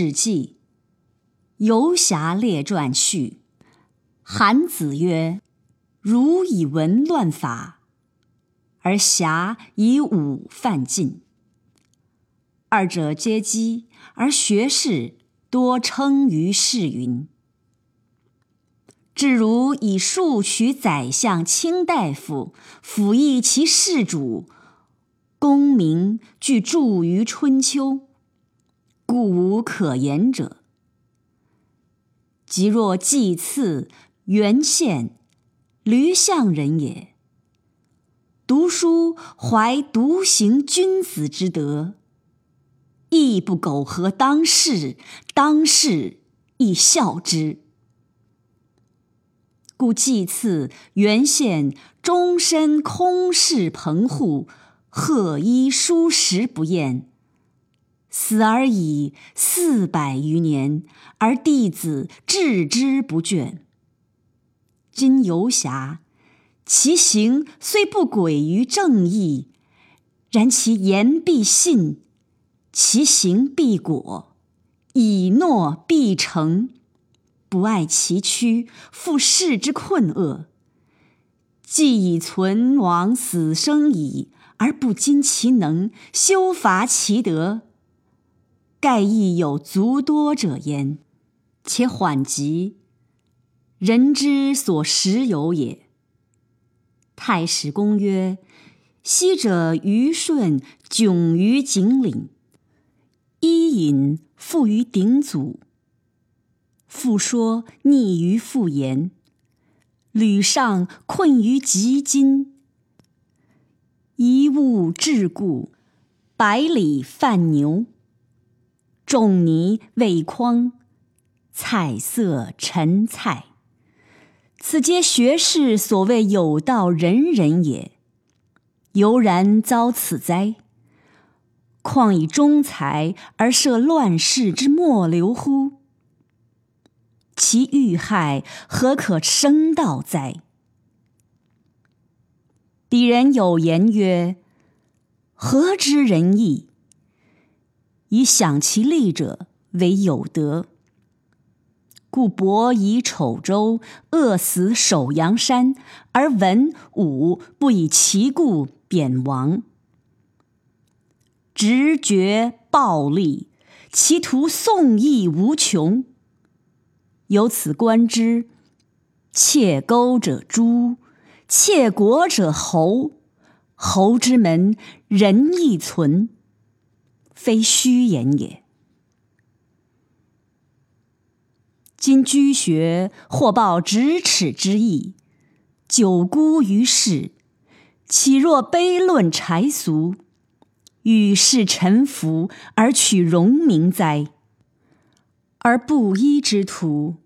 [0.00, 0.58] 史记·
[1.56, 3.40] 游侠列传序》，
[4.22, 5.40] 韩子曰
[6.00, 7.80] ：“儒以文乱法，
[8.82, 11.20] 而侠以武犯禁。
[12.68, 15.16] 二者皆稽，而学士
[15.50, 17.26] 多称于世云。
[19.16, 24.48] 至如以庶取宰相、卿大夫，辅役其事主，
[25.40, 28.02] 功名俱著于春秋。”
[29.10, 30.58] 故无可言者。
[32.44, 33.88] 即若季次、
[34.26, 35.16] 袁宪、
[35.82, 37.14] 吕相人也，
[38.46, 41.94] 读书怀独行君子之德，
[43.08, 44.98] 亦不苟合当世，
[45.32, 46.18] 当世
[46.58, 47.62] 亦笑之。
[49.78, 54.46] 故季次、袁宪终身空室棚户，
[54.90, 57.10] 贺衣书食不厌。
[58.10, 60.82] 死而已四百余年，
[61.18, 63.58] 而弟子置之不倦。
[64.90, 66.00] 今游侠，
[66.64, 69.48] 其行虽不轨于正义，
[70.30, 72.00] 然其言必信，
[72.72, 74.34] 其行必果，
[74.94, 76.70] 以诺必成，
[77.48, 80.46] 不爱其躯，复世之困厄。
[81.62, 87.62] 既以存亡死生矣，而不矜其能，修伐其德。
[88.80, 90.98] 盖亦有足多者焉，
[91.64, 92.76] 且缓急，
[93.78, 95.88] 人之所时有也。
[97.16, 98.38] 太史公曰
[99.02, 102.28] ：“昔者虞舜迥于井岭，
[103.40, 105.58] 伊尹富于鼎祖，
[106.86, 109.10] 复说逆于复言，
[110.12, 112.54] 吕尚困于极津，
[114.14, 115.72] 夷吾至故，
[116.36, 117.86] 百里犯牛。”
[119.08, 120.72] 仲尼魏匡，
[121.50, 123.46] 彩色陈蔡，
[124.58, 127.92] 此皆学士所谓有道仁人也。
[128.92, 130.56] 犹然遭此灾，
[131.80, 135.78] 况以忠才而涉乱世之末流乎？
[137.34, 140.42] 其遇害何可生道哉？
[142.90, 144.36] 鄙人有言曰
[145.32, 146.67] ：“何之仁义？”
[148.08, 150.66] 以享其利者为有德，
[152.10, 153.80] 故伯以丑州，
[154.10, 155.74] 饿死首阳山，
[156.12, 159.62] 而文武不以其故贬亡。
[161.54, 163.48] 直觉暴力，
[163.92, 166.04] 其徒宋义无穷。
[167.26, 168.48] 由此观之，
[169.32, 170.96] 窃钩者诛，
[171.46, 173.10] 窃国者侯，
[173.74, 174.74] 侯之门
[175.08, 176.30] 仁义存。
[177.38, 178.64] 非虚言也。
[181.96, 185.14] 今居学或抱咫尺之意，
[185.86, 187.30] 久孤于世，
[188.08, 190.16] 岂若悲论柴俗，
[191.02, 194.26] 与世沉浮而取荣名哉？
[195.58, 197.18] 而布衣之徒，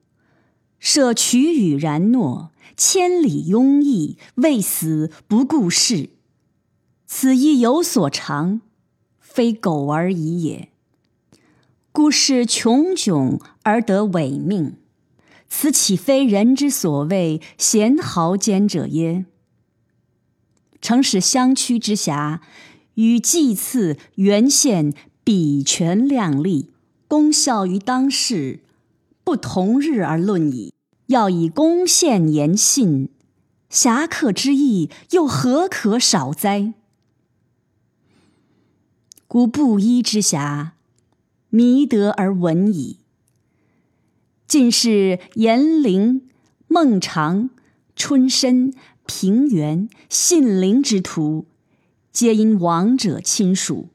[0.78, 6.10] 舍取与然诺，千里庸逸，为死不顾事，
[7.06, 8.60] 此亦有所长。
[9.32, 10.68] 非苟而已也。
[11.90, 14.76] 故事穷窘而得伪命，
[15.48, 19.24] 此岂非人之所谓贤豪奸者耶？
[20.80, 22.40] 诚使相屈之侠，
[22.94, 26.70] 与祭祀原宪比权量力，
[27.06, 28.60] 功效于当世，
[29.22, 30.72] 不同日而论矣。
[31.06, 33.10] 要以公献言信，
[33.68, 36.74] 侠客之意又何可少哉？
[39.32, 40.74] 故布衣之侠，
[41.48, 42.98] 弥德而闻矣。
[44.46, 46.28] 近世颜陵、
[46.68, 47.48] 孟尝、
[47.96, 48.74] 春申、
[49.06, 51.46] 平原、信陵之徒，
[52.12, 53.88] 皆因亡者亲属，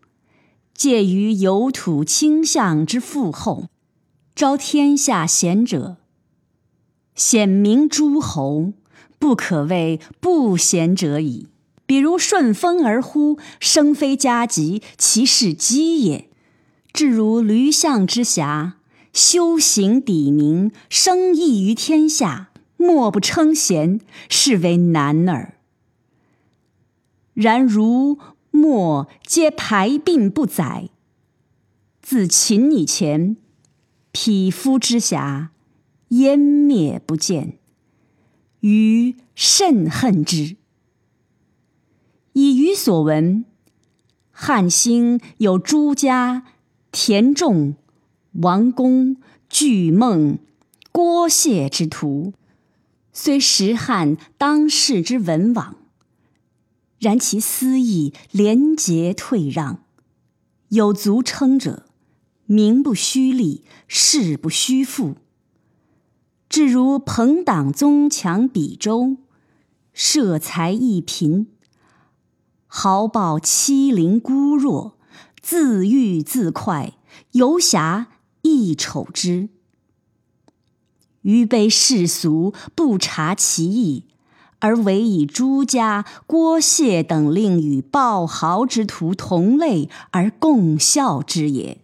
[0.74, 3.68] 介于有土倾向之父后，
[4.34, 5.98] 招天下贤者，
[7.14, 8.74] 显明诸侯，
[9.20, 11.50] 不可谓不贤者矣。
[11.88, 16.26] 比如顺风而呼，声非加疾，其事机也；
[16.94, 18.76] 至如驴象之侠，
[19.14, 25.56] 修行砥明，生意于天下，莫不称贤，是为难耳。
[27.34, 28.20] 然如
[28.52, 30.90] 墨皆排鬓不宰，
[32.02, 33.38] 自秦以前，
[34.12, 35.52] 匹夫之侠，
[36.10, 37.58] 湮灭不见，
[38.60, 40.58] 余甚恨之。
[42.78, 43.44] 所闻，
[44.32, 46.44] 汉兴有朱家、
[46.92, 47.76] 田仲、
[48.34, 49.18] 王公、
[49.50, 50.38] 巨孟、
[50.92, 52.34] 郭谢之徒，
[53.12, 55.76] 虽实汉当世之文王，
[57.00, 59.84] 然其私意廉洁退让，
[60.70, 61.88] 有足称者，
[62.46, 65.16] 名不虚立，事不虚负。
[66.48, 69.18] 至如朋党宗强比周，
[69.94, 71.48] 设财益贫，
[72.80, 75.00] 豪暴欺凌孤弱，
[75.42, 76.94] 自欲自快，
[77.32, 78.06] 游侠
[78.44, 79.50] 亦丑之。
[81.24, 84.04] 余悲世俗不察其意，
[84.60, 91.82] 而唯以朱家、郭谢等令与暴豪之徒同类而共笑之也。